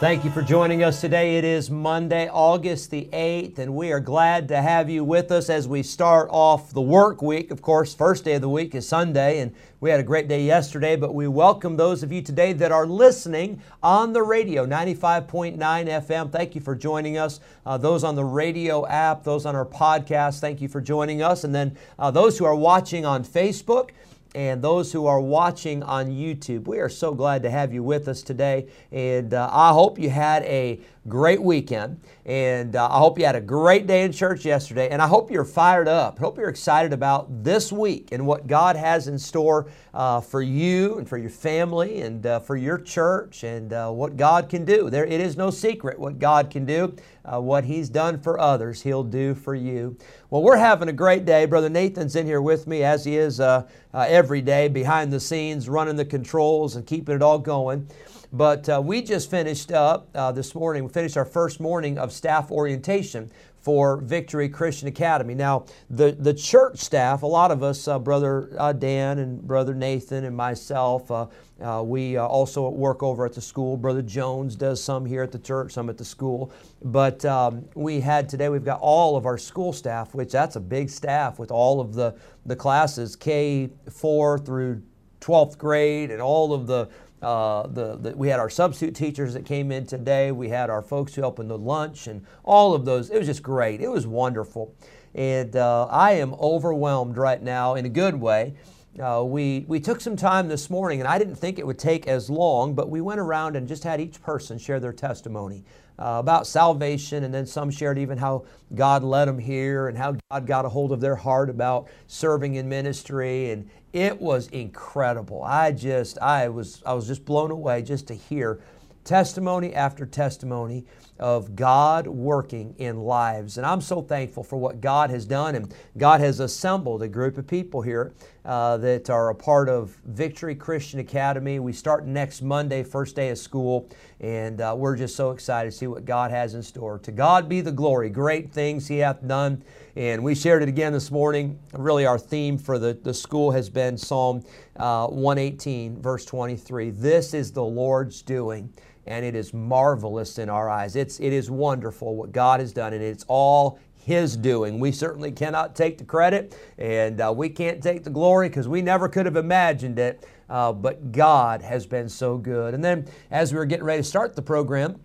Thank 0.00 0.24
you 0.24 0.30
for 0.30 0.40
joining 0.40 0.82
us 0.82 0.98
today. 0.98 1.36
It 1.36 1.44
is 1.44 1.70
Monday, 1.70 2.26
August 2.26 2.90
the 2.90 3.10
8th, 3.12 3.58
and 3.58 3.74
we 3.74 3.92
are 3.92 4.00
glad 4.00 4.48
to 4.48 4.62
have 4.62 4.88
you 4.88 5.04
with 5.04 5.30
us 5.30 5.50
as 5.50 5.68
we 5.68 5.82
start 5.82 6.30
off 6.32 6.72
the 6.72 6.80
work 6.80 7.20
week. 7.20 7.50
Of 7.50 7.60
course, 7.60 7.92
first 7.92 8.24
day 8.24 8.32
of 8.32 8.40
the 8.40 8.48
week 8.48 8.74
is 8.74 8.88
Sunday, 8.88 9.40
and 9.40 9.54
we 9.78 9.90
had 9.90 10.00
a 10.00 10.02
great 10.02 10.26
day 10.26 10.42
yesterday, 10.42 10.96
but 10.96 11.14
we 11.14 11.28
welcome 11.28 11.76
those 11.76 12.02
of 12.02 12.12
you 12.12 12.22
today 12.22 12.54
that 12.54 12.72
are 12.72 12.86
listening 12.86 13.60
on 13.82 14.14
the 14.14 14.22
radio, 14.22 14.64
95.9 14.64 15.58
FM. 15.58 16.32
Thank 16.32 16.54
you 16.54 16.62
for 16.62 16.74
joining 16.74 17.18
us. 17.18 17.38
Uh, 17.66 17.76
those 17.76 18.02
on 18.02 18.14
the 18.14 18.24
radio 18.24 18.86
app, 18.86 19.22
those 19.22 19.44
on 19.44 19.54
our 19.54 19.66
podcast, 19.66 20.40
thank 20.40 20.62
you 20.62 20.68
for 20.68 20.80
joining 20.80 21.20
us. 21.20 21.44
And 21.44 21.54
then 21.54 21.76
uh, 21.98 22.10
those 22.10 22.38
who 22.38 22.46
are 22.46 22.56
watching 22.56 23.04
on 23.04 23.22
Facebook, 23.22 23.90
and 24.34 24.62
those 24.62 24.92
who 24.92 25.06
are 25.06 25.20
watching 25.20 25.82
on 25.82 26.10
YouTube. 26.10 26.66
We 26.66 26.78
are 26.78 26.88
so 26.88 27.14
glad 27.14 27.42
to 27.42 27.50
have 27.50 27.72
you 27.72 27.82
with 27.82 28.08
us 28.08 28.22
today, 28.22 28.68
and 28.92 29.34
uh, 29.34 29.48
I 29.52 29.72
hope 29.72 29.98
you 29.98 30.10
had 30.10 30.42
a 30.44 30.80
great 31.10 31.42
weekend. 31.42 32.00
And 32.24 32.76
uh, 32.76 32.88
I 32.88 32.98
hope 32.98 33.18
you 33.18 33.26
had 33.26 33.34
a 33.34 33.40
great 33.40 33.86
day 33.86 34.04
in 34.04 34.12
church 34.12 34.44
yesterday. 34.44 34.88
And 34.88 35.02
I 35.02 35.08
hope 35.08 35.30
you're 35.30 35.44
fired 35.44 35.88
up. 35.88 36.16
I 36.18 36.20
hope 36.20 36.38
you're 36.38 36.48
excited 36.48 36.92
about 36.92 37.44
this 37.44 37.72
week 37.72 38.12
and 38.12 38.26
what 38.26 38.46
God 38.46 38.76
has 38.76 39.08
in 39.08 39.18
store 39.18 39.70
uh, 39.92 40.20
for 40.20 40.40
you 40.40 40.98
and 40.98 41.08
for 41.08 41.18
your 41.18 41.30
family 41.30 42.00
and 42.02 42.24
uh, 42.24 42.40
for 42.40 42.56
your 42.56 42.78
church 42.78 43.42
and 43.42 43.72
uh, 43.72 43.90
what 43.90 44.16
God 44.16 44.48
can 44.48 44.64
do. 44.64 44.88
There, 44.88 45.04
it 45.04 45.20
is 45.20 45.36
no 45.36 45.50
secret 45.50 45.98
what 45.98 46.18
God 46.18 46.48
can 46.48 46.64
do. 46.64 46.94
Uh, 47.22 47.40
what 47.40 47.64
He's 47.64 47.90
done 47.90 48.18
for 48.18 48.40
others, 48.40 48.80
He'll 48.80 49.04
do 49.04 49.34
for 49.34 49.54
you. 49.54 49.96
Well, 50.30 50.42
we're 50.42 50.56
having 50.56 50.88
a 50.88 50.92
great 50.92 51.26
day. 51.26 51.44
Brother 51.44 51.68
Nathan's 51.68 52.16
in 52.16 52.24
here 52.24 52.40
with 52.40 52.66
me, 52.66 52.82
as 52.82 53.04
he 53.04 53.16
is 53.16 53.40
uh, 53.40 53.66
every 53.92 54.40
day, 54.40 54.68
behind 54.68 55.12
the 55.12 55.20
scenes, 55.20 55.68
running 55.68 55.96
the 55.96 56.04
controls 56.04 56.76
and 56.76 56.86
keeping 56.86 57.14
it 57.14 57.22
all 57.22 57.38
going. 57.38 57.86
But 58.32 58.68
uh, 58.68 58.80
we 58.84 59.02
just 59.02 59.28
finished 59.28 59.72
up 59.72 60.08
uh, 60.14 60.30
this 60.30 60.54
morning, 60.54 60.84
we 60.84 60.90
finished 60.90 61.16
our 61.16 61.24
first 61.24 61.58
morning 61.58 61.98
of 61.98 62.12
staff 62.12 62.50
orientation 62.52 63.30
for 63.60 63.98
Victory 63.98 64.48
Christian 64.48 64.88
Academy. 64.88 65.34
Now, 65.34 65.66
the, 65.90 66.12
the 66.12 66.32
church 66.32 66.78
staff, 66.78 67.22
a 67.22 67.26
lot 67.26 67.50
of 67.50 67.62
us, 67.62 67.88
uh, 67.88 67.98
Brother 67.98 68.50
uh, 68.58 68.72
Dan 68.72 69.18
and 69.18 69.42
Brother 69.42 69.74
Nathan 69.74 70.24
and 70.24 70.34
myself, 70.34 71.10
uh, 71.10 71.26
uh, 71.60 71.82
we 71.82 72.16
also 72.16 72.70
work 72.70 73.02
over 73.02 73.26
at 73.26 73.34
the 73.34 73.40
school. 73.40 73.76
Brother 73.76 74.00
Jones 74.00 74.56
does 74.56 74.82
some 74.82 75.04
here 75.04 75.22
at 75.22 75.32
the 75.32 75.38
church, 75.38 75.72
some 75.72 75.90
at 75.90 75.98
the 75.98 76.04
school. 76.04 76.52
But 76.82 77.22
um, 77.26 77.68
we 77.74 78.00
had 78.00 78.28
today, 78.28 78.48
we've 78.48 78.64
got 78.64 78.80
all 78.80 79.16
of 79.16 79.26
our 79.26 79.36
school 79.36 79.72
staff, 79.72 80.14
which 80.14 80.32
that's 80.32 80.56
a 80.56 80.60
big 80.60 80.88
staff 80.88 81.38
with 81.38 81.50
all 81.50 81.80
of 81.80 81.94
the, 81.94 82.16
the 82.46 82.56
classes, 82.56 83.14
K4 83.14 84.46
through 84.46 84.82
12th 85.20 85.58
grade, 85.58 86.10
and 86.10 86.22
all 86.22 86.54
of 86.54 86.66
the 86.66 86.88
uh, 87.22 87.66
the, 87.66 87.96
the, 87.96 88.16
we 88.16 88.28
had 88.28 88.40
our 88.40 88.50
substitute 88.50 88.94
teachers 88.94 89.34
that 89.34 89.44
came 89.44 89.70
in 89.70 89.86
today. 89.86 90.32
We 90.32 90.48
had 90.48 90.70
our 90.70 90.82
folks 90.82 91.14
who 91.14 91.20
helped 91.20 91.38
in 91.38 91.48
the 91.48 91.58
lunch 91.58 92.06
and 92.06 92.24
all 92.44 92.74
of 92.74 92.84
those. 92.84 93.10
It 93.10 93.18
was 93.18 93.26
just 93.26 93.42
great. 93.42 93.80
It 93.80 93.88
was 93.88 94.06
wonderful. 94.06 94.74
And 95.14 95.56
uh, 95.56 95.86
I 95.86 96.12
am 96.12 96.34
overwhelmed 96.34 97.16
right 97.16 97.42
now 97.42 97.74
in 97.74 97.84
a 97.84 97.90
good 97.90 98.14
way. 98.14 98.54
Uh, 98.98 99.22
we, 99.24 99.64
we 99.68 99.78
took 99.78 100.00
some 100.00 100.16
time 100.16 100.48
this 100.48 100.68
morning, 100.68 101.00
and 101.00 101.08
I 101.08 101.18
didn't 101.18 101.36
think 101.36 101.58
it 101.58 101.66
would 101.66 101.78
take 101.78 102.08
as 102.08 102.28
long, 102.28 102.74
but 102.74 102.90
we 102.90 103.00
went 103.00 103.20
around 103.20 103.54
and 103.56 103.68
just 103.68 103.84
had 103.84 104.00
each 104.00 104.20
person 104.20 104.58
share 104.58 104.80
their 104.80 104.92
testimony 104.92 105.64
uh, 106.00 106.16
about 106.18 106.46
salvation, 106.46 107.24
and 107.24 107.32
then 107.32 107.44
some 107.44 107.70
shared 107.70 107.98
even 107.98 108.16
how 108.16 108.44
God 108.74 109.04
led 109.04 109.26
them 109.26 109.38
here 109.38 109.88
and 109.88 109.98
how 109.98 110.16
God 110.30 110.46
got 110.46 110.64
a 110.64 110.68
hold 110.68 110.92
of 110.92 111.00
their 111.00 111.16
heart 111.16 111.50
about 111.50 111.88
serving 112.06 112.54
in 112.54 112.68
ministry. 112.68 113.50
And 113.50 113.68
it 113.92 114.20
was 114.20 114.46
incredible. 114.48 115.42
I 115.42 115.72
just, 115.72 116.18
I 116.18 116.48
was, 116.48 116.82
I 116.86 116.94
was 116.94 117.06
just 117.06 117.24
blown 117.24 117.50
away 117.50 117.82
just 117.82 118.06
to 118.08 118.14
hear 118.14 118.60
testimony 119.04 119.74
after 119.74 120.06
testimony 120.06 120.84
of 121.18 121.54
God 121.54 122.06
working 122.06 122.74
in 122.78 123.00
lives. 123.00 123.58
And 123.58 123.66
I'm 123.66 123.80
so 123.80 124.00
thankful 124.00 124.42
for 124.42 124.56
what 124.56 124.80
God 124.80 125.10
has 125.10 125.26
done. 125.26 125.54
And 125.54 125.74
God 125.98 126.20
has 126.20 126.40
assembled 126.40 127.02
a 127.02 127.08
group 127.08 127.36
of 127.36 127.46
people 127.46 127.82
here 127.82 128.12
uh, 128.44 128.76
that 128.78 129.10
are 129.10 129.30
a 129.30 129.34
part 129.34 129.68
of 129.68 129.96
Victory 130.06 130.54
Christian 130.54 131.00
Academy. 131.00 131.58
We 131.58 131.72
start 131.72 132.06
next 132.06 132.42
Monday, 132.42 132.82
first 132.82 133.16
day 133.16 133.28
of 133.30 133.38
school, 133.38 133.88
and 134.20 134.60
uh, 134.60 134.74
we're 134.76 134.96
just 134.96 135.16
so 135.16 135.30
excited 135.30 135.70
to 135.70 135.76
see 135.76 135.86
what 135.86 136.04
God 136.04 136.30
has 136.30 136.54
in 136.54 136.62
store. 136.62 136.98
To 137.00 137.12
God 137.12 137.48
be 137.48 137.60
the 137.60 137.72
glory, 137.72 138.08
great 138.08 138.52
things 138.52 138.88
He 138.88 138.98
hath 138.98 139.26
done. 139.26 139.62
And 139.96 140.22
we 140.22 140.34
shared 140.34 140.62
it 140.62 140.68
again 140.68 140.92
this 140.92 141.10
morning. 141.10 141.58
Really, 141.74 142.06
our 142.06 142.18
theme 142.18 142.56
for 142.56 142.78
the, 142.78 142.94
the 143.02 143.12
school 143.12 143.50
has 143.50 143.68
been 143.68 143.98
Psalm 143.98 144.42
uh, 144.76 145.06
118, 145.08 146.00
verse 146.00 146.24
23. 146.24 146.90
This 146.90 147.34
is 147.34 147.52
the 147.52 147.64
Lord's 147.64 148.22
doing 148.22 148.72
and 149.06 149.24
it 149.24 149.34
is 149.34 149.52
marvelous 149.52 150.38
in 150.38 150.48
our 150.48 150.68
eyes. 150.68 150.94
It's, 150.94 151.18
it 151.20 151.32
is 151.32 151.50
wonderful 151.50 152.14
what 152.14 152.32
God 152.32 152.60
has 152.60 152.72
done, 152.72 152.92
and 152.92 153.02
it's 153.02 153.24
all 153.28 153.80
his 154.04 154.36
doing. 154.36 154.80
We 154.80 154.92
certainly 154.92 155.32
cannot 155.32 155.76
take 155.76 155.98
the 155.98 156.04
credit 156.04 156.56
and 156.78 157.20
uh, 157.20 157.32
we 157.36 157.48
can't 157.48 157.82
take 157.82 158.04
the 158.04 158.10
glory 158.10 158.48
because 158.48 158.68
we 158.68 158.82
never 158.82 159.08
could 159.08 159.26
have 159.26 159.36
imagined 159.36 159.98
it. 159.98 160.26
Uh, 160.48 160.72
but 160.72 161.12
God 161.12 161.62
has 161.62 161.86
been 161.86 162.08
so 162.08 162.36
good. 162.36 162.74
And 162.74 162.84
then 162.84 163.06
as 163.30 163.52
we 163.52 163.58
were 163.58 163.66
getting 163.66 163.84
ready 163.84 164.02
to 164.02 164.08
start 164.08 164.34
the 164.34 164.42
program 164.42 165.00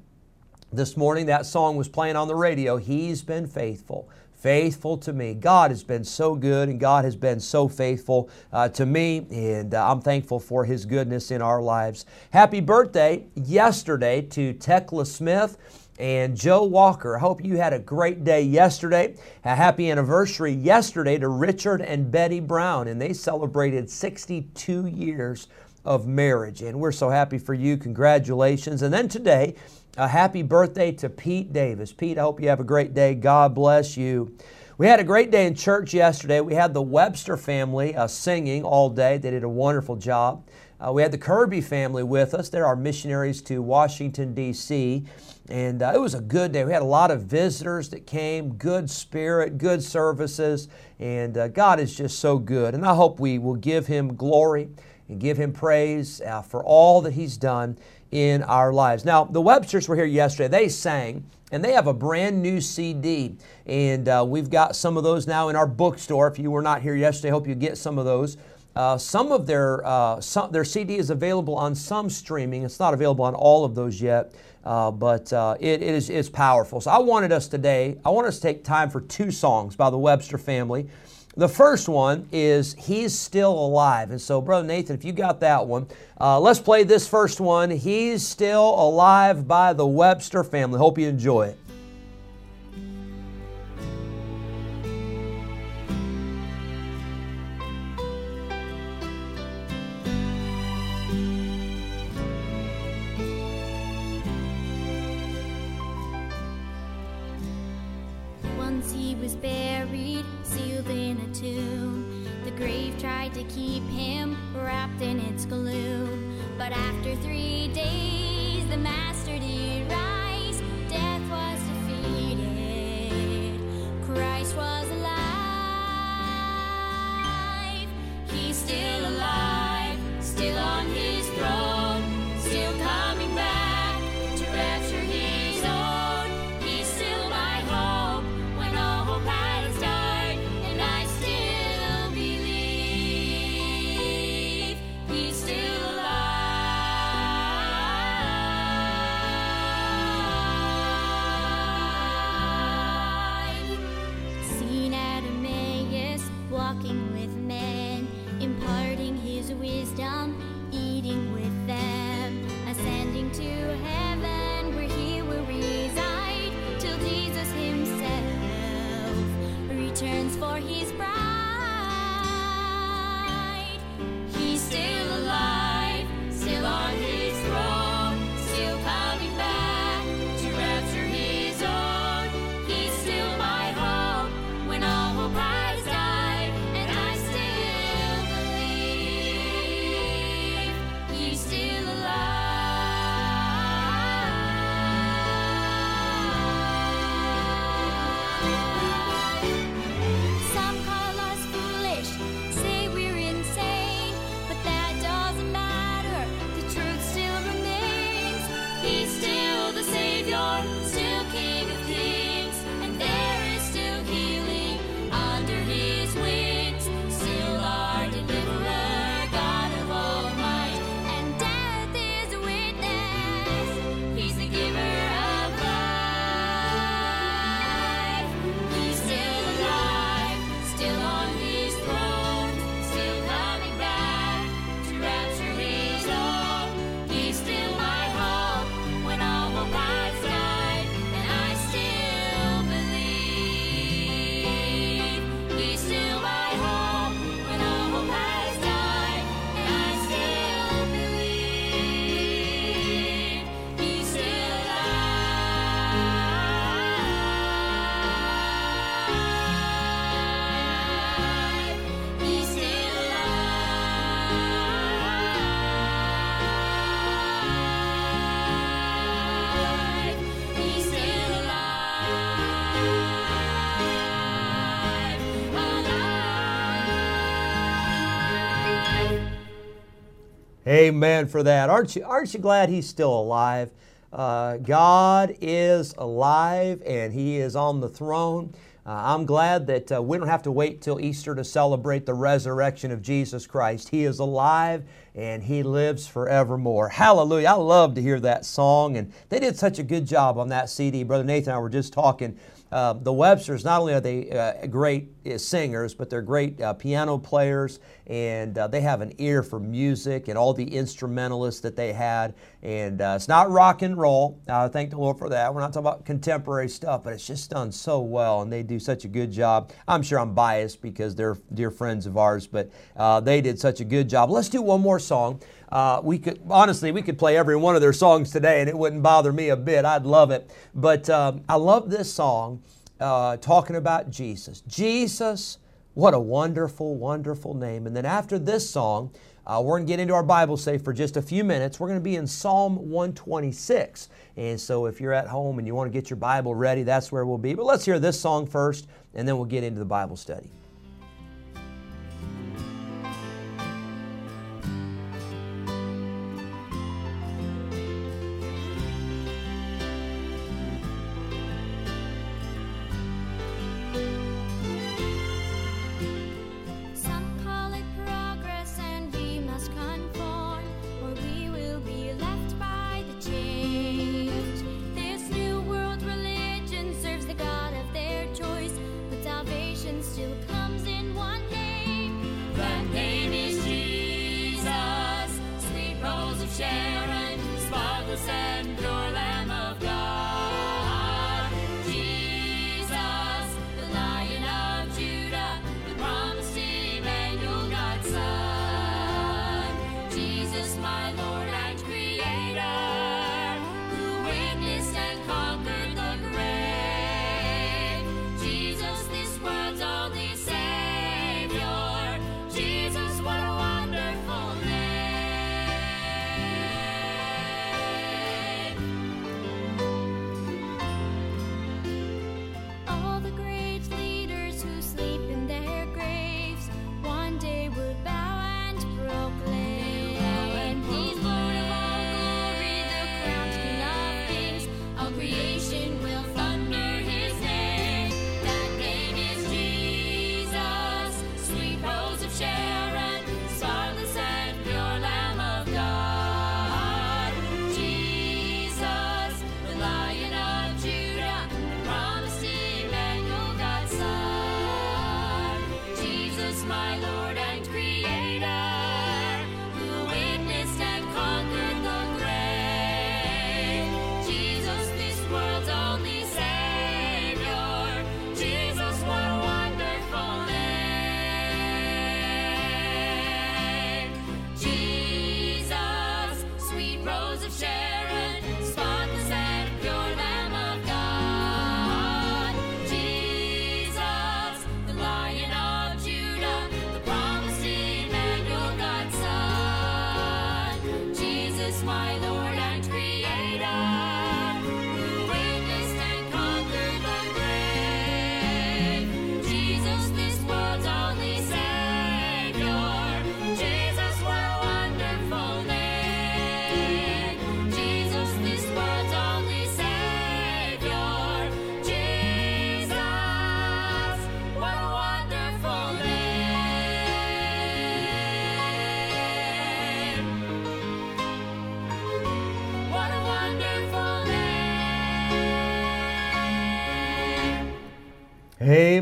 this 0.74 0.98
morning, 0.98 1.28
that 1.28 1.46
song 1.46 1.76
was 1.76 1.88
playing 1.88 2.16
on 2.16 2.28
the 2.28 2.36
radio. 2.36 2.78
He's 2.78 3.22
been 3.22 3.48
faithful 3.48 4.10
faithful 4.46 4.96
to 4.96 5.12
me. 5.12 5.34
God 5.34 5.72
has 5.72 5.84
been 5.84 6.04
so 6.04 6.36
good 6.36 6.70
and 6.70 6.80
God 6.80 7.04
has 7.04 7.16
been 7.16 7.40
so 7.40 7.68
faithful 7.68 8.30
uh, 8.54 8.70
to 8.70 8.86
me, 8.86 9.26
and 9.32 9.74
uh, 9.74 9.90
I'm 9.90 10.02
thankful 10.02 10.40
for 10.40 10.66
His 10.66 10.86
goodness 10.86 11.32
in 11.32 11.42
our 11.42 11.64
lives. 11.64 12.06
Happy 12.30 12.60
birthday 12.60 13.26
yesterday 13.34 14.22
to 14.22 14.54
Tekla 14.54 15.08
Smith 15.08 15.58
and 15.98 16.36
Joe 16.36 16.64
Walker. 16.64 17.16
I 17.16 17.20
hope 17.20 17.44
you 17.44 17.58
had 17.58 17.74
a 17.74 17.80
great 17.80 18.24
day 18.24 18.42
yesterday. 18.42 19.16
A 19.44 19.56
happy 19.56 19.90
anniversary 19.90 20.52
yesterday 20.52 21.18
to 21.18 21.28
Richard 21.28 21.82
and 21.82 22.12
Betty 22.12 22.40
Brown, 22.40 22.88
and 22.88 23.02
they 23.02 23.14
celebrated 23.14 23.90
62 23.90 24.88
years 24.88 25.48
of 25.86 26.08
marriage. 26.08 26.62
And 26.62 26.80
we're 26.80 26.92
so 26.92 27.10
happy 27.10 27.38
for 27.38 27.54
you. 27.54 27.78
Congratulations. 27.78 28.82
And 28.82 28.94
then 28.94 29.08
today, 29.08 29.56
a 29.98 30.08
happy 30.08 30.42
birthday 30.42 30.92
to 30.94 31.10
Pete 31.10 31.54
Davis. 31.54 31.94
Pete, 31.94 32.18
I 32.18 32.22
hope 32.22 32.42
you 32.42 32.50
have 32.50 32.60
a 32.60 32.66
great 32.66 32.94
day. 32.94 33.16
God 33.16 33.56
bless 33.56 33.96
you. 33.96 34.36
We 34.78 34.88
had 34.88 35.00
a 35.00 35.06
great 35.06 35.32
day 35.32 35.48
in 35.48 35.56
church 35.56 35.94
yesterday. 35.94 36.42
We 36.42 36.54
had 36.54 36.74
the 36.74 36.82
Webster 36.82 37.38
family 37.38 37.96
uh, 37.96 38.08
singing 38.08 38.64
all 38.64 38.90
day. 38.90 39.18
They 39.18 39.32
did 39.32 39.46
a 39.46 39.50
wonderful 39.50 39.96
job. 39.96 40.46
Uh, 40.86 40.92
we 40.92 41.02
had 41.02 41.14
the 41.14 41.18
Kirby 41.18 41.62
family 41.62 42.04
with 42.04 42.34
us. 42.34 42.50
They're 42.50 42.66
our 42.66 42.76
missionaries 42.76 43.42
to 43.44 43.62
Washington, 43.62 44.34
D.C. 44.34 45.06
And 45.50 45.84
uh, 45.84 45.92
it 45.94 46.02
was 46.02 46.16
a 46.16 46.22
good 46.22 46.52
day. 46.52 46.66
We 46.66 46.72
had 46.72 46.82
a 46.82 46.86
lot 46.86 47.12
of 47.12 47.24
visitors 47.24 47.90
that 47.90 48.08
came, 48.08 48.56
good 48.56 48.90
spirit, 48.90 49.58
good 49.58 49.84
services. 49.84 50.68
And 51.00 51.38
uh, 51.38 51.50
God 51.50 51.80
is 51.80 51.96
just 51.96 52.20
so 52.20 52.40
good. 52.40 52.74
And 52.74 52.86
I 52.86 52.96
hope 52.96 53.20
we 53.20 53.38
will 53.38 53.56
give 53.56 53.86
Him 53.86 54.16
glory 54.16 54.70
and 55.08 55.20
give 55.20 55.38
Him 55.38 55.54
praise 55.54 56.20
uh, 56.22 56.42
for 56.42 56.64
all 56.64 57.02
that 57.02 57.14
He's 57.14 57.38
done 57.38 57.78
in 58.12 58.42
our 58.44 58.74
lives. 58.74 59.06
Now, 59.06 59.26
the 59.26 59.42
Websters 59.42 59.88
were 59.88 59.96
here 59.96 60.06
yesterday. 60.06 60.48
They 60.48 60.70
sang, 60.70 61.26
and 61.52 61.64
they 61.64 61.74
have 61.74 61.86
a 61.86 61.94
brand 61.94 62.42
new 62.42 62.60
CD. 62.60 63.36
And 63.68 64.08
uh, 64.08 64.26
we've 64.28 64.50
got 64.50 64.76
some 64.76 64.98
of 64.98 65.04
those 65.04 65.28
now 65.28 65.50
in 65.50 65.56
our 65.56 65.68
bookstore. 65.68 66.28
If 66.28 66.40
you 66.40 66.50
were 66.50 66.62
not 66.64 66.82
here 66.82 66.96
yesterday, 66.96 67.30
I 67.30 67.32
hope 67.32 67.48
you 67.48 67.56
get 67.56 67.78
some 67.78 68.00
of 68.00 68.06
those. 68.06 68.38
Uh, 68.76 68.98
some 68.98 69.32
of 69.32 69.48
their 69.48 69.86
uh, 69.86 70.20
some, 70.20 70.52
their 70.52 70.66
CD 70.66 70.98
is 70.98 71.10
available 71.10 71.56
on 71.56 71.74
some 71.74 72.10
streaming. 72.10 72.64
It's 72.64 72.80
not 72.80 72.94
available 72.94 73.24
on 73.24 73.34
all 73.34 73.64
of 73.64 73.74
those 73.74 74.02
yet, 74.02 74.34
uh, 74.66 74.92
but 74.92 75.32
uh, 75.32 75.56
it, 75.60 75.82
it 75.82 75.94
is 75.94 76.10
it's 76.10 76.30
powerful. 76.30 76.82
So 76.82 76.92
I 76.92 76.98
wanted 77.00 77.32
us 77.32 77.48
today. 77.48 77.98
I 78.04 78.10
want 78.10 78.28
us 78.28 78.38
to 78.38 78.42
take 78.42 78.64
time 78.64 78.90
for 78.90 79.02
two 79.02 79.32
songs 79.32 79.76
by 79.76 79.90
the 79.90 79.98
Webster 79.98 80.38
family. 80.38 80.88
The 81.38 81.50
first 81.50 81.90
one 81.90 82.30
is 82.32 82.76
He's 82.76 83.18
Still 83.18 83.52
Alive. 83.52 84.12
And 84.12 84.22
so, 84.22 84.40
Brother 84.40 84.66
Nathan, 84.66 84.96
if 84.96 85.04
you 85.04 85.12
got 85.12 85.42
that 85.42 85.68
one, 85.68 85.86
uh, 86.20 86.40
let's 86.40 86.60
play 86.60 86.86
this 86.86 87.10
first 87.10 87.42
one. 87.42 87.70
He's 87.70 88.26
Still 88.26 88.74
Alive 88.80 89.46
by 89.46 89.74
the 89.74 89.86
Webster 89.86 90.46
family. 90.46 90.80
Hope 90.80 90.98
you 90.98 91.10
enjoy 91.10 91.48
it. 91.48 91.65
Walking 156.76 157.14
with 157.14 157.25
Amen 280.68 281.28
for 281.28 281.44
that. 281.44 281.70
Aren't 281.70 281.96
you, 281.96 282.04
aren't 282.04 282.34
you 282.34 282.40
glad 282.40 282.70
he's 282.70 282.90
still 282.90 283.14
alive? 283.14 283.70
Uh, 284.12 284.58
God 284.58 285.36
is 285.40 285.94
alive 285.98 286.82
and 286.86 287.14
he 287.14 287.38
is 287.38 287.56
on 287.56 287.82
the 287.82 287.90
throne. 287.90 288.54
Uh, 288.84 288.94
I'm 288.94 289.26
glad 289.26 289.68
that 289.68 289.92
uh, 289.92 290.02
we 290.02 290.18
don't 290.18 290.28
have 290.28 290.42
to 290.44 290.52
wait 290.52 290.82
till 290.82 291.00
Easter 291.00 291.36
to 291.36 291.44
celebrate 291.44 292.08
the 292.08 292.14
resurrection 292.16 292.92
of 292.92 293.04
Jesus 293.04 293.46
Christ. 293.46 293.90
He 293.90 294.06
is 294.06 294.18
alive 294.18 294.86
and 295.16 295.44
he 295.44 295.64
lives 295.64 296.08
forevermore. 296.08 296.90
Hallelujah. 296.90 297.48
I 297.48 297.54
love 297.54 297.96
to 297.96 298.02
hear 298.02 298.20
that 298.20 298.46
song, 298.46 298.98
and 298.98 299.12
they 299.30 299.40
did 299.40 299.58
such 299.58 299.80
a 299.80 299.84
good 299.84 300.06
job 300.06 300.38
on 300.38 300.50
that 300.50 300.70
CD. 300.70 301.04
Brother 301.04 301.24
Nathan 301.24 301.50
and 301.50 301.58
I 301.58 301.60
were 301.60 301.70
just 301.70 301.94
talking. 301.94 302.38
Uh, 302.72 302.94
the 302.94 303.14
Websters, 303.14 303.64
not 303.64 303.80
only 303.80 303.94
are 303.94 304.02
they 304.02 304.30
uh, 304.32 304.66
great 304.68 305.08
uh, 305.26 305.38
singers, 305.38 305.94
but 305.94 306.10
they're 306.10 306.22
great 306.22 306.60
uh, 306.60 306.74
piano 306.74 307.18
players, 307.18 307.80
and 308.08 308.58
uh, 308.58 308.68
they 308.68 308.82
have 308.82 309.02
an 309.02 309.14
ear 309.20 309.44
for 309.44 309.62
music 309.62 310.28
and 310.28 310.38
all 310.38 310.54
the 310.54 310.76
instrumentalists 310.76 311.62
that 311.62 311.76
they 311.76 311.94
had. 311.94 312.34
And 312.64 313.02
uh, 313.02 313.14
it's 313.16 313.28
not 313.28 313.50
rock 313.52 313.84
and 313.84 313.98
roll. 313.98 314.42
Uh, 314.48 314.68
thank 314.68 314.90
the 314.90 314.98
Lord 314.98 315.18
for 315.18 315.30
that. 315.30 315.54
We're 315.54 315.62
not 315.62 315.68
talking 315.74 315.88
about 315.88 316.06
contemporary 316.06 316.68
stuff, 316.68 317.04
but 317.04 317.14
it's 317.14 317.26
just 317.26 317.52
done 317.52 317.72
so 317.72 318.02
well, 318.02 318.42
and 318.42 318.52
they 318.52 318.64
do 318.64 318.80
such 318.80 319.06
a 319.06 319.08
good 319.08 319.32
job. 319.32 319.72
I'm 319.88 320.02
sure 320.02 320.20
I'm 320.20 320.34
biased 320.34 320.82
because 320.82 321.16
they're 321.16 321.38
dear 321.54 321.72
friends 321.72 322.08
of 322.08 322.18
ours, 322.18 322.48
but 322.48 322.72
they 323.24 323.40
did 323.42 323.60
such 323.60 323.80
a 323.80 323.86
good 323.86 324.10
job. 324.10 324.32
Let's 324.32 324.50
do 324.50 324.62
one 324.62 324.82
more 324.82 325.00
song. 325.06 325.42
Uh, 325.72 326.00
we 326.04 326.20
could 326.20 326.40
honestly 326.50 326.92
we 326.92 327.02
could 327.02 327.18
play 327.18 327.38
every 327.38 327.56
one 327.56 327.76
of 327.76 327.82
their 327.82 327.94
songs 327.94 328.32
today, 328.32 328.62
and 328.62 328.70
it 328.70 328.78
wouldn't 328.78 329.04
bother 329.04 329.34
me 329.34 329.50
a 329.50 329.58
bit. 329.58 329.86
I'd 329.86 330.06
love 330.06 330.32
it. 330.32 330.52
But 330.74 331.10
um, 331.10 331.44
I 331.50 331.56
love 331.56 331.90
this 331.90 332.14
song 332.14 332.62
uh, 333.00 333.38
talking 333.38 333.76
about 333.76 334.10
Jesus. 334.10 334.62
Jesus, 334.68 335.58
what 335.94 336.14
a 336.14 336.20
wonderful, 336.20 336.96
wonderful 336.96 337.54
name. 337.54 337.88
And 337.88 337.96
then 337.96 338.06
after 338.06 338.40
this 338.40 338.70
song, 338.70 339.12
uh, 339.48 339.62
we're 339.64 339.78
going 339.78 339.86
to 339.86 339.92
get 339.92 340.00
into 340.00 340.14
our 340.14 340.24
Bible 340.24 340.58
safe 340.58 340.84
for 340.84 340.92
just 340.92 341.18
a 341.18 341.22
few 341.22 341.44
minutes. 341.44 341.80
We're 341.80 341.88
going 341.88 342.00
to 342.00 342.04
be 342.04 342.16
in 342.16 342.26
Psalm 342.26 342.90
126. 342.90 344.10
And 344.38 344.60
so 344.60 344.88
if 344.88 345.00
you're 345.00 345.14
at 345.14 345.28
home 345.28 345.60
and 345.60 345.68
you 345.68 345.76
want 345.76 345.92
to 345.92 345.94
get 345.94 346.10
your 346.10 346.18
Bible 346.18 346.56
ready, 346.56 346.84
that's 346.84 347.12
where 347.12 347.26
we'll 347.26 347.38
be. 347.38 347.54
But 347.54 347.66
let's 347.66 347.86
hear 347.86 348.00
this 348.00 348.20
song 348.20 348.48
first, 348.48 348.88
and 349.14 349.28
then 349.28 349.38
we'll 349.38 349.46
get 349.46 349.64
into 349.64 349.80
the 349.80 349.86
Bible 349.86 350.18
study. 350.18 350.50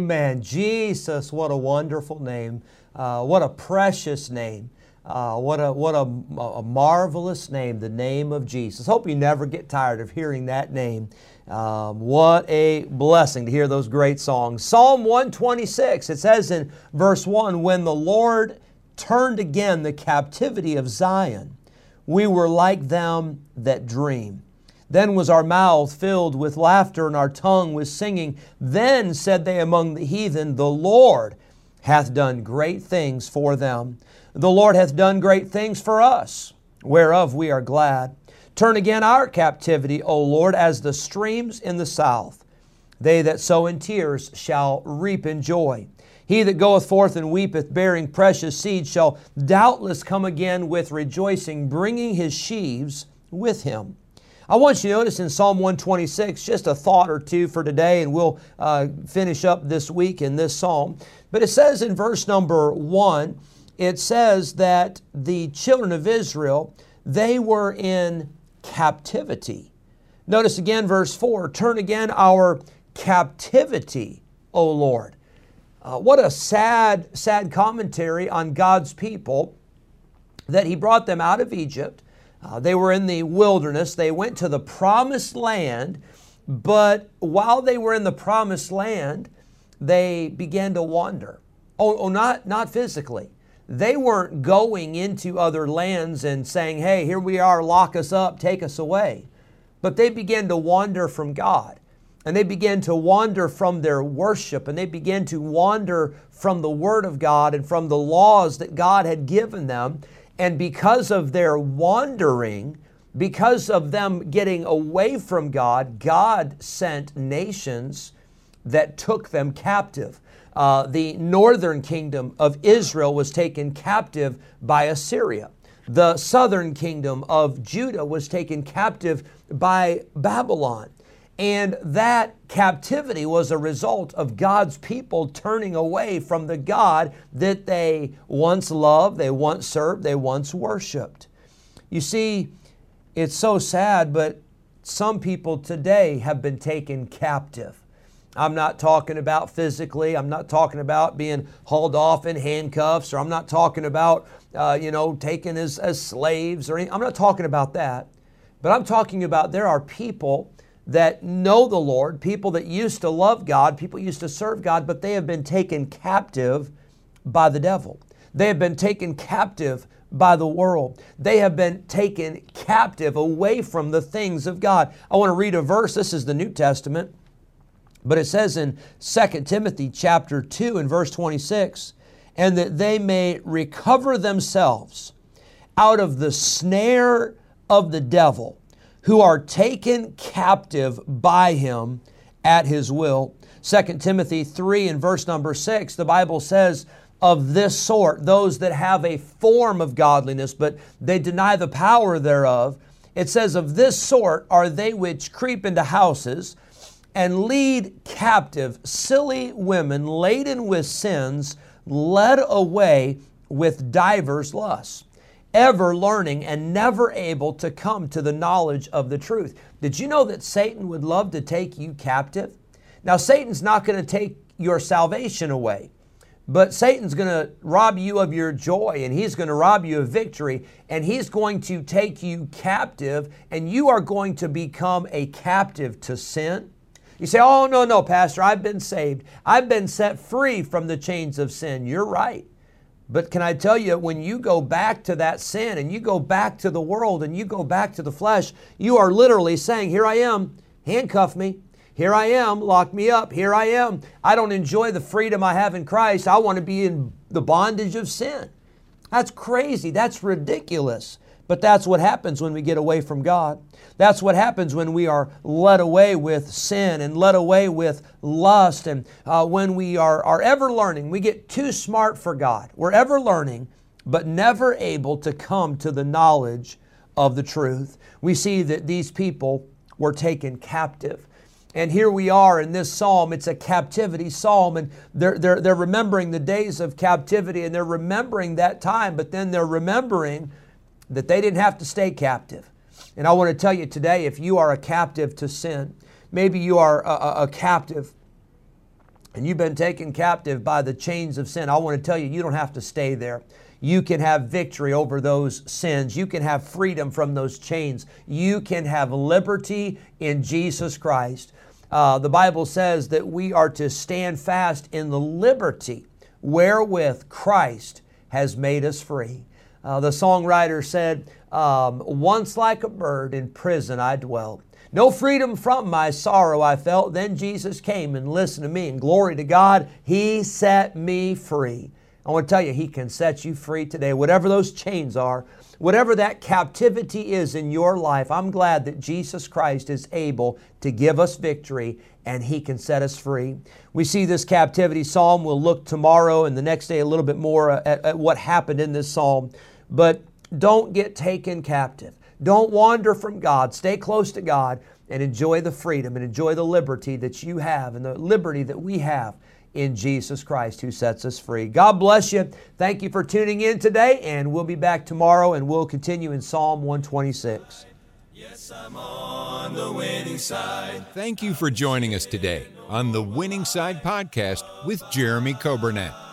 Amen. 0.04 0.42
Jesus, 0.42 1.32
what 1.32 1.50
a 1.50 1.56
wonderful 1.56 2.22
name. 2.22 2.62
Uh, 2.94 3.24
what 3.24 3.42
a 3.42 3.48
precious 3.48 4.30
name. 4.30 4.70
Uh, 5.06 5.38
what 5.38 5.62
a 5.62 5.72
what 5.72 5.96
a, 5.96 6.02
a 6.42 6.62
marvelous 6.62 7.50
name, 7.50 7.80
the 7.80 7.88
name 7.88 8.34
of 8.34 8.46
Jesus. 8.46 8.86
Hope 8.86 9.08
you 9.08 9.16
never 9.16 9.46
get 9.46 9.70
tired 9.70 10.02
of 10.02 10.12
hearing 10.12 10.48
that 10.48 10.74
name. 10.74 11.10
Um, 11.48 12.02
what 12.02 12.50
a 12.50 12.84
blessing 12.90 13.46
to 13.46 13.52
hear 13.52 13.70
those 13.70 13.88
great 13.88 14.20
songs. 14.20 14.66
Psalm 14.66 15.06
126, 15.06 16.10
it 16.10 16.20
says 16.20 16.52
in 16.52 16.70
verse 16.92 17.26
1 17.26 17.64
When 17.64 17.86
the 17.86 17.96
Lord 17.96 18.60
turned 18.98 19.40
again 19.40 19.84
the 19.84 19.94
captivity 19.94 20.76
of 20.76 20.90
Zion, 20.90 21.56
we 22.06 22.28
were 22.28 22.50
like 22.50 22.90
them 22.90 23.46
that 23.56 23.88
dream. 23.88 24.44
Then 24.94 25.16
was 25.16 25.28
our 25.28 25.44
mouth 25.44 25.92
filled 25.92 26.36
with 26.36 26.56
laughter 26.56 27.08
and 27.08 27.16
our 27.16 27.28
tongue 27.28 27.74
with 27.74 27.88
singing. 27.88 28.38
Then 28.62 29.16
said 29.16 29.44
they 29.44 29.60
among 29.60 29.96
the 29.96 30.06
heathen, 30.06 30.56
The 30.56 30.70
Lord 30.70 31.34
hath 31.82 32.14
done 32.14 32.44
great 32.44 32.84
things 32.84 33.28
for 33.28 33.56
them. 33.56 33.98
The 34.34 34.52
Lord 34.52 34.76
hath 34.76 34.96
done 34.96 35.20
great 35.20 35.50
things 35.50 35.82
for 35.82 36.00
us, 36.00 36.54
whereof 36.84 37.34
we 37.34 37.50
are 37.50 37.60
glad. 37.60 38.16
Turn 38.54 38.76
again 38.76 39.02
our 39.02 39.28
captivity, 39.28 40.04
O 40.04 40.22
Lord, 40.22 40.54
as 40.54 40.82
the 40.82 40.94
streams 40.94 41.60
in 41.60 41.78
the 41.78 41.88
south. 41.88 42.46
They 43.02 43.24
that 43.24 43.40
sow 43.40 43.66
in 43.66 43.80
tears 43.80 44.30
shall 44.36 44.84
reap 44.86 45.26
in 45.26 45.42
joy. 45.42 45.88
He 46.24 46.44
that 46.44 46.60
goeth 46.60 46.86
forth 46.86 47.16
and 47.16 47.32
weepeth, 47.32 47.74
bearing 47.74 48.10
precious 48.10 48.56
seed, 48.60 48.86
shall 48.86 49.18
doubtless 49.44 50.04
come 50.04 50.24
again 50.24 50.70
with 50.70 50.92
rejoicing, 50.92 51.68
bringing 51.68 52.14
his 52.14 52.36
sheaves 52.36 53.08
with 53.32 53.64
him. 53.64 53.98
I 54.50 54.58
want 54.58 54.84
you 54.84 54.90
to 54.90 54.98
notice 54.98 55.22
in 55.22 55.30
Psalm 55.30 55.58
126 55.60 56.44
just 56.44 56.68
a 56.68 56.76
thought 56.76 57.10
or 57.10 57.20
two 57.20 57.48
for 57.48 57.64
today, 57.64 58.02
and 58.02 58.12
we'll 58.12 58.40
uh, 58.60 58.88
finish 59.08 59.46
up 59.46 59.70
this 59.70 59.90
week 59.90 60.22
in 60.22 60.36
this 60.36 60.54
psalm. 60.54 60.98
But 61.32 61.44
it 61.44 61.48
says 61.48 61.82
in 61.82 61.96
verse 61.96 62.28
number 62.28 62.74
one, 62.74 63.40
it 63.78 64.00
says 64.00 64.54
that 64.56 65.02
the 65.14 65.48
children 65.50 65.94
of 65.94 66.08
Israel, 66.08 66.76
they 67.06 67.40
were 67.40 67.74
in 67.74 68.34
captivity. 68.64 69.72
Notice 70.28 70.58
again 70.58 70.88
verse 70.88 71.16
4 71.16 71.50
Turn 71.52 71.78
again 71.78 72.12
our 72.12 72.60
captivity, 72.94 74.24
O 74.54 74.70
Lord. 74.70 75.16
Uh, 75.82 76.00
what 76.00 76.20
a 76.20 76.30
sad, 76.30 77.18
sad 77.18 77.52
commentary 77.52 78.30
on 78.30 78.54
God's 78.54 78.94
people 78.94 79.58
that 80.48 80.66
He 80.66 80.76
brought 80.76 81.06
them 81.06 81.22
out 81.22 81.40
of 81.40 81.54
Egypt. 81.54 82.04
Uh, 82.44 82.60
they 82.60 82.76
were 82.76 82.92
in 82.92 83.08
the 83.08 83.24
wilderness, 83.24 83.96
they 83.96 84.12
went 84.12 84.38
to 84.38 84.50
the 84.50 84.60
promised 84.60 85.36
land, 85.36 86.02
but 86.48 87.10
while 87.20 87.62
they 87.62 87.78
were 87.78 87.94
in 87.94 88.04
the 88.04 88.12
promised 88.12 88.72
land, 88.72 89.30
they 89.80 90.28
began 90.30 90.74
to 90.74 90.84
wander. 90.84 91.40
Oh, 91.80 91.98
oh 91.98 92.10
not, 92.10 92.46
not 92.46 92.72
physically 92.72 93.30
they 93.68 93.96
weren't 93.96 94.42
going 94.42 94.96
into 94.96 95.40
other 95.40 95.68
lands 95.68 96.24
and 96.24 96.48
saying, 96.48 96.80
hey, 96.80 97.06
here 97.06 97.20
we 97.20 97.40
are, 97.40 97.64
lock 97.64 97.96
us 97.96 98.12
up, 98.12 98.40
take 98.40 98.62
us 98.62 98.78
away. 98.78 99.26
But 99.82 99.96
they 99.96 100.10
began 100.10 100.48
to 100.50 100.58
wander 100.58 101.08
from 101.08 101.34
God. 101.34 101.80
And 102.26 102.38
they 102.38 102.44
began 102.44 102.80
to 102.82 102.96
wander 102.96 103.50
from 103.50 103.82
their 103.82 104.02
worship 104.02 104.68
and 104.68 104.78
they 104.78 104.86
began 104.86 105.26
to 105.26 105.42
wander 105.42 106.16
from 106.30 106.62
the 106.62 106.70
Word 106.70 107.04
of 107.04 107.20
God 107.20 107.54
and 107.54 107.68
from 107.68 107.90
the 107.90 107.98
laws 107.98 108.60
that 108.60 108.76
God 108.76 109.06
had 109.06 109.26
given 109.26 109.68
them. 109.68 110.02
And 110.38 110.58
because 110.58 111.12
of 111.12 111.32
their 111.32 111.58
wandering, 111.58 112.78
because 113.16 113.70
of 113.70 113.92
them 113.92 114.32
getting 114.32 114.66
away 114.66 115.20
from 115.20 115.52
God, 115.52 116.00
God 116.00 116.62
sent 116.62 117.16
nations 117.16 118.14
that 118.66 118.98
took 118.98 119.30
them 119.30 119.52
captive. 119.52 120.20
Uh, 120.56 120.88
the 120.88 121.14
northern 121.14 121.82
kingdom 121.82 122.36
of 122.40 122.58
Israel 122.64 123.14
was 123.14 123.32
taken 123.32 123.74
captive 123.74 124.38
by 124.62 124.86
Assyria. 124.86 125.52
The 125.88 126.16
southern 126.18 126.74
kingdom 126.74 127.26
of 127.28 127.62
Judah 127.62 128.06
was 128.06 128.28
taken 128.28 128.64
captive 128.64 129.24
by 129.52 130.04
Babylon. 130.16 130.90
And 131.40 131.78
that 131.82 132.36
captivity 132.48 133.26
was 133.26 133.50
a 133.50 133.58
result 133.58 134.14
of 134.14 134.38
God's 134.38 134.78
people 134.78 135.28
turning 135.28 135.76
away 135.76 136.20
from 136.20 136.46
the 136.46 136.58
God 136.58 137.12
that 137.34 137.66
they 137.66 138.14
once 138.28 138.70
loved, 138.70 139.18
they 139.18 139.32
once 139.32 139.68
served, 139.68 140.04
they 140.04 140.16
once 140.16 140.54
worshiped. 140.54 141.28
You 141.90 142.02
see, 142.02 142.50
it's 143.16 143.36
so 143.36 143.58
sad, 143.58 144.14
but 144.14 144.42
some 144.84 145.20
people 145.20 145.58
today 145.58 146.20
have 146.20 146.42
been 146.42 146.60
taken 146.60 147.08
captive. 147.08 147.80
I'm 148.36 148.56
not 148.56 148.80
talking 148.80 149.18
about 149.18 149.50
physically. 149.50 150.18
I'm 150.18 150.30
not 150.30 150.50
talking 150.50 150.80
about 150.80 151.18
being 151.18 151.48
hauled 151.66 151.96
off 151.96 152.26
in 152.26 152.36
handcuffs, 152.36 153.14
or 153.14 153.20
I'm 153.20 153.30
not 153.30 153.48
talking 153.48 153.86
about, 153.86 154.28
uh, 154.56 154.78
you 154.80 154.92
know, 154.92 155.16
taken 155.16 155.56
as, 155.56 155.78
as 155.78 156.02
slaves, 156.02 156.70
or 156.70 156.78
anything. 156.78 156.94
I'm 156.94 157.02
not 157.02 157.16
talking 157.16 157.46
about 157.46 157.74
that. 157.74 158.08
But 158.62 158.72
I'm 158.72 158.86
talking 158.86 159.24
about 159.24 159.52
there 159.52 159.68
are 159.68 159.80
people 159.80 160.52
that 160.86 161.24
know 161.24 161.68
the 161.68 161.80
Lord, 161.80 162.20
people 162.20 162.52
that 162.52 162.66
used 162.66 163.02
to 163.02 163.10
love 163.10 163.46
God, 163.46 163.78
people 163.78 164.00
used 164.00 164.20
to 164.20 164.30
serve 164.30 164.62
God, 164.62 164.86
but 164.86 165.02
they 165.02 165.14
have 165.14 165.26
been 165.26 165.44
taken 165.44 165.86
captive 165.86 166.72
by 167.26 167.50
the 167.50 167.60
devil. 167.60 168.00
They 168.34 168.48
have 168.48 168.60
been 168.60 168.76
taken 168.76 169.16
captive 169.16 169.88
by 170.12 170.36
the 170.36 170.48
world. 170.48 171.02
They 171.18 171.38
have 171.40 171.56
been 171.56 171.84
taken 171.88 172.42
captive 172.54 173.16
away 173.16 173.62
from 173.62 173.92
the 173.92 174.02
things 174.02 174.46
of 174.46 174.60
God. 174.60 174.94
I 175.10 175.18
want 175.18 175.30
to 175.30 175.34
read 175.34 175.56
a 175.56 175.62
verse. 175.62 175.96
This 175.96 176.14
is 176.14 176.26
the 176.26 176.34
New 176.34 176.50
Testament. 176.50 177.14
But 178.06 178.18
it 178.18 178.26
says 178.26 178.58
in 178.58 178.78
2 179.00 179.42
Timothy 179.42 179.90
chapter 179.90 180.42
2 180.42 180.78
and 180.78 180.90
verse 180.90 181.10
26, 181.10 181.94
and 182.36 182.58
that 182.58 182.78
they 182.78 183.00
may 183.00 183.40
recover 183.44 184.18
themselves 184.18 185.14
out 185.78 186.00
of 186.00 186.20
the 186.20 186.32
snare 186.32 187.36
of 187.70 187.92
the 187.92 188.02
devil, 188.02 188.60
who 189.04 189.22
are 189.22 189.40
taken 189.40 190.14
captive 190.14 191.00
by 191.08 191.54
him 191.54 192.02
at 192.44 192.66
his 192.66 192.92
will. 192.92 193.36
2 193.62 193.98
Timothy 194.00 194.44
3 194.44 194.90
and 194.90 195.02
verse 195.02 195.28
number 195.28 195.54
6, 195.54 195.96
the 195.96 196.06
Bible 196.06 196.40
says, 196.40 196.86
of 197.24 197.54
this 197.54 197.80
sort, 197.80 198.26
those 198.26 198.60
that 198.60 198.74
have 198.74 199.06
a 199.06 199.18
form 199.18 199.80
of 199.80 199.96
godliness, 199.96 200.54
but 200.54 200.78
they 201.00 201.18
deny 201.18 201.56
the 201.56 201.70
power 201.70 202.20
thereof. 202.20 202.78
It 203.16 203.30
says, 203.30 203.56
Of 203.56 203.76
this 203.76 203.98
sort 203.98 204.46
are 204.52 204.70
they 204.70 204.94
which 204.94 205.32
creep 205.32 205.66
into 205.66 205.84
houses 205.84 206.58
and 207.16 207.46
lead 207.46 208.02
captive 208.04 208.78
silly 208.84 209.54
women 209.54 210.06
laden 210.06 210.68
with 210.68 210.86
sins, 210.86 211.56
led 211.86 212.40
away 212.46 213.20
with 213.48 213.90
divers 213.90 214.54
lusts, 214.54 215.06
ever 215.54 215.96
learning 215.96 216.46
and 216.46 216.74
never 216.74 217.12
able 217.12 217.54
to 217.54 217.72
come 217.72 218.10
to 218.10 218.22
the 218.22 218.34
knowledge 218.34 218.88
of 218.90 219.10
the 219.10 219.18
truth. 219.18 219.60
Did 219.82 220.00
you 220.00 220.08
know 220.08 220.24
that 220.26 220.44
Satan 220.44 220.88
would 220.90 221.04
love 221.04 221.32
to 221.32 221.42
take 221.42 221.78
you 221.78 221.94
captive? 221.94 222.58
Now, 223.04 223.18
Satan's 223.18 223.62
not 223.62 223.86
going 223.86 224.00
to 224.00 224.06
take 224.06 224.38
your 224.58 224.80
salvation 224.80 225.52
away. 225.52 225.92
But 226.48 226.74
Satan's 226.74 227.14
going 227.14 227.30
to 227.30 227.54
rob 227.62 227.98
you 227.98 228.20
of 228.20 228.34
your 228.34 228.52
joy 228.52 229.04
and 229.06 229.14
he's 229.14 229.34
going 229.34 229.48
to 229.48 229.54
rob 229.54 229.86
you 229.86 230.00
of 230.00 230.10
victory 230.10 230.66
and 230.90 231.06
he's 231.06 231.30
going 231.30 231.62
to 231.62 231.82
take 231.82 232.22
you 232.22 232.50
captive 232.52 233.34
and 233.50 233.72
you 233.72 233.88
are 233.88 234.02
going 234.02 234.36
to 234.36 234.50
become 234.50 235.08
a 235.12 235.28
captive 235.28 236.02
to 236.02 236.18
sin. 236.18 236.70
You 237.18 237.28
say, 237.28 237.40
oh, 237.42 237.68
no, 237.68 237.86
no, 237.86 238.04
Pastor, 238.04 238.44
I've 238.44 238.62
been 238.62 238.82
saved. 238.82 239.24
I've 239.46 239.70
been 239.70 239.88
set 239.88 240.20
free 240.20 240.64
from 240.64 240.88
the 240.88 240.98
chains 240.98 241.40
of 241.40 241.52
sin. 241.52 241.86
You're 241.86 242.06
right. 242.06 242.46
But 243.10 243.30
can 243.30 243.42
I 243.42 243.54
tell 243.54 243.78
you, 243.78 243.98
when 243.98 244.22
you 244.22 244.40
go 244.40 244.62
back 244.62 245.04
to 245.04 245.16
that 245.18 245.40
sin 245.40 245.78
and 245.78 245.92
you 245.92 246.00
go 246.00 246.20
back 246.20 246.58
to 246.60 246.70
the 246.70 246.82
world 246.82 247.24
and 247.24 247.36
you 247.36 247.46
go 247.46 247.64
back 247.64 247.94
to 247.94 248.02
the 248.02 248.12
flesh, 248.12 248.54
you 248.78 248.98
are 248.98 249.12
literally 249.12 249.58
saying, 249.58 249.90
Here 249.90 250.06
I 250.06 250.16
am, 250.16 250.58
handcuff 250.86 251.36
me. 251.36 251.60
Here 251.96 252.14
I 252.14 252.26
am, 252.26 252.60
lock 252.60 252.94
me 252.94 253.12
up. 253.12 253.32
Here 253.32 253.54
I 253.54 253.66
am. 253.66 254.02
I 254.24 254.36
don't 254.36 254.52
enjoy 254.52 254.92
the 254.92 255.00
freedom 255.00 255.44
I 255.44 255.54
have 255.54 255.76
in 255.76 255.86
Christ. 255.86 256.28
I 256.28 256.38
want 256.38 256.56
to 256.56 256.62
be 256.62 256.86
in 256.86 257.14
the 257.30 257.42
bondage 257.42 257.96
of 257.96 258.10
sin. 258.10 258.50
That's 259.12 259.30
crazy. 259.30 259.92
That's 259.92 260.24
ridiculous. 260.24 261.20
But 261.48 261.62
that's 261.62 261.86
what 261.86 262.00
happens 262.00 262.42
when 262.42 262.54
we 262.54 262.62
get 262.62 262.78
away 262.78 263.02
from 263.02 263.22
God. 263.22 263.62
That's 263.98 264.22
what 264.22 264.36
happens 264.36 264.74
when 264.74 264.94
we 264.94 265.08
are 265.08 265.30
led 265.44 265.82
away 265.82 266.16
with 266.16 266.48
sin 266.48 267.02
and 267.02 267.18
led 267.18 267.36
away 267.36 267.68
with 267.70 268.02
lust. 268.22 268.88
And 268.88 269.06
uh, 269.26 269.46
when 269.46 269.76
we 269.76 269.98
are, 269.98 270.24
are 270.24 270.42
ever 270.42 270.72
learning, 270.72 271.10
we 271.10 271.20
get 271.20 271.50
too 271.50 271.72
smart 271.72 272.18
for 272.18 272.34
God. 272.34 272.70
We're 272.76 272.94
ever 272.94 273.20
learning, 273.20 273.68
but 274.06 274.26
never 274.26 274.76
able 274.76 275.18
to 275.18 275.34
come 275.34 275.76
to 275.78 275.92
the 275.92 276.04
knowledge 276.04 276.80
of 277.18 277.36
the 277.36 277.44
truth. 277.44 277.98
We 278.22 278.36
see 278.36 278.64
that 278.64 278.88
these 278.88 279.12
people 279.12 279.68
were 279.98 280.14
taken 280.14 280.58
captive. 280.58 281.28
And 281.76 281.92
here 281.92 282.10
we 282.10 282.30
are 282.30 282.62
in 282.62 282.72
this 282.72 282.92
psalm. 282.92 283.34
It's 283.34 283.48
a 283.48 283.56
captivity 283.56 284.30
psalm, 284.30 284.78
and 284.78 284.92
they're, 285.14 285.40
they're, 285.40 285.60
they're 285.60 285.76
remembering 285.76 286.32
the 286.32 286.40
days 286.40 286.80
of 286.80 286.96
captivity 286.96 287.64
and 287.64 287.74
they're 287.74 287.84
remembering 287.84 288.56
that 288.56 288.80
time, 288.80 289.16
but 289.16 289.32
then 289.32 289.52
they're 289.52 289.66
remembering 289.66 290.52
that 291.16 291.28
they 291.28 291.42
didn't 291.42 291.60
have 291.60 291.78
to 291.80 291.86
stay 291.86 292.12
captive. 292.12 292.70
And 293.16 293.28
I 293.28 293.34
want 293.34 293.50
to 293.50 293.56
tell 293.56 293.74
you 293.74 293.86
today 293.86 294.26
if 294.26 294.40
you 294.40 294.58
are 294.58 294.72
a 294.72 294.78
captive 294.78 295.36
to 295.38 295.48
sin, 295.48 295.96
maybe 296.32 296.60
you 296.60 296.78
are 296.78 297.06
a, 297.06 297.10
a, 297.10 297.44
a 297.44 297.48
captive 297.48 298.14
and 299.36 299.48
you've 299.48 299.58
been 299.58 299.76
taken 299.76 300.14
captive 300.14 300.64
by 300.64 300.82
the 300.82 300.94
chains 300.94 301.38
of 301.38 301.48
sin, 301.48 301.70
I 301.70 301.78
want 301.78 301.98
to 301.98 302.04
tell 302.04 302.18
you, 302.18 302.28
you 302.28 302.42
don't 302.42 302.54
have 302.54 302.74
to 302.74 302.82
stay 302.82 303.16
there. 303.16 303.42
You 303.82 304.02
can 304.02 304.20
have 304.20 304.44
victory 304.44 304.94
over 304.94 305.20
those 305.20 305.70
sins. 305.70 306.16
You 306.16 306.28
can 306.28 306.44
have 306.44 306.64
freedom 306.64 307.12
from 307.12 307.34
those 307.34 307.60
chains. 307.60 308.06
You 308.28 308.62
can 308.62 308.86
have 308.86 309.12
liberty 309.12 310.00
in 310.20 310.44
Jesus 310.44 310.98
Christ. 310.98 311.52
Uh, 311.92 312.20
the 312.20 312.30
Bible 312.30 312.66
says 312.66 313.10
that 313.10 313.28
we 313.28 313.52
are 313.52 313.70
to 313.72 313.90
stand 313.90 314.40
fast 314.40 314.88
in 314.94 315.10
the 315.10 315.20
liberty 315.20 316.06
wherewith 316.42 317.28
Christ 317.28 318.02
has 318.30 318.56
made 318.56 318.86
us 318.86 319.02
free. 319.02 319.44
Uh, 319.84 320.00
the 320.00 320.10
songwriter 320.10 320.84
said, 320.84 321.30
um, 321.52 322.02
Once 322.06 322.58
like 322.58 322.84
a 322.84 322.90
bird 322.90 323.34
in 323.34 323.50
prison 323.50 324.00
I 324.00 324.16
dwelt. 324.16 324.62
No 324.92 325.10
freedom 325.10 325.56
from 325.56 325.90
my 325.90 326.12
sorrow 326.12 326.62
I 326.62 326.76
felt. 326.76 327.14
Then 327.14 327.36
Jesus 327.36 327.82
came 327.82 328.16
and 328.16 328.32
listened 328.32 328.64
to 328.64 328.70
me, 328.70 328.90
and 328.90 329.02
glory 329.02 329.36
to 329.36 329.44
God, 329.44 329.90
He 330.04 330.44
set 330.44 330.96
me 330.96 331.34
free. 331.34 331.92
I 332.26 332.32
want 332.32 332.48
to 332.48 332.54
tell 332.54 332.62
you, 332.62 332.74
He 332.74 332.88
can 332.88 333.10
set 333.10 333.44
you 333.44 333.56
free 333.56 333.86
today. 333.88 334.14
Whatever 334.14 334.48
those 334.48 334.72
chains 334.72 335.18
are, 335.18 335.46
whatever 335.80 336.16
that 336.16 336.42
captivity 336.42 337.34
is 337.34 337.56
in 337.56 337.72
your 337.72 337.98
life, 337.98 338.30
I'm 338.30 338.52
glad 338.52 338.86
that 338.86 339.00
Jesus 339.00 339.48
Christ 339.48 339.90
is 339.90 340.08
able 340.14 340.60
to 340.82 340.92
give 340.92 341.20
us 341.20 341.38
victory 341.38 341.98
and 342.26 342.44
He 342.44 342.62
can 342.62 342.78
set 342.78 343.02
us 343.02 343.18
free. 343.18 343.58
We 343.94 344.06
see 344.06 344.26
this 344.26 344.46
captivity 344.46 345.04
psalm. 345.04 345.44
We'll 345.44 345.62
look 345.62 345.86
tomorrow 345.86 346.46
and 346.46 346.56
the 346.56 346.62
next 346.62 346.88
day 346.88 347.00
a 347.00 347.06
little 347.06 347.26
bit 347.26 347.38
more 347.38 347.72
at, 347.72 348.06
at 348.06 348.18
what 348.18 348.38
happened 348.38 348.80
in 348.80 348.94
this 348.94 349.10
psalm. 349.10 349.50
But 349.90 350.22
don't 350.58 350.94
get 350.94 351.16
taken 351.16 351.62
captive. 351.62 352.14
Don't 352.42 352.72
wander 352.72 353.16
from 353.16 353.40
God. 353.40 353.74
Stay 353.74 353.98
close 353.98 354.32
to 354.34 354.42
God 354.42 354.80
and 355.10 355.22
enjoy 355.22 355.62
the 355.62 355.72
freedom 355.72 356.16
and 356.16 356.26
enjoy 356.26 356.56
the 356.56 356.66
liberty 356.66 357.16
that 357.18 357.44
you 357.44 357.58
have 357.58 357.96
and 357.96 358.06
the 358.06 358.16
liberty 358.16 358.64
that 358.64 358.82
we 358.82 359.00
have 359.00 359.36
in 359.74 359.96
Jesus 359.96 360.44
Christ 360.44 360.82
who 360.82 360.92
sets 360.92 361.26
us 361.26 361.40
free. 361.40 361.68
God 361.68 361.94
bless 361.94 362.32
you. 362.32 362.50
Thank 362.78 363.02
you 363.02 363.10
for 363.10 363.24
tuning 363.24 363.62
in 363.62 363.80
today, 363.80 364.20
and 364.22 364.52
we'll 364.52 364.64
be 364.64 364.76
back 364.76 365.06
tomorrow 365.06 365.54
and 365.54 365.68
we'll 365.68 365.86
continue 365.86 366.32
in 366.32 366.42
Psalm 366.42 366.84
126. 366.84 367.86
Yes, 368.34 368.72
I'm 368.72 368.96
on 368.98 369.74
the 369.74 369.92
winning 369.92 370.38
side. 370.38 371.06
Thank 371.14 371.42
you 371.42 371.54
for 371.54 371.72
joining 371.72 372.14
us 372.14 372.26
today 372.26 372.68
on 372.88 373.12
the 373.12 373.22
Winning 373.22 373.64
Side 373.64 374.04
Podcast 374.04 374.64
with 374.86 375.02
Jeremy 375.12 375.54
Coburnett, 375.54 376.14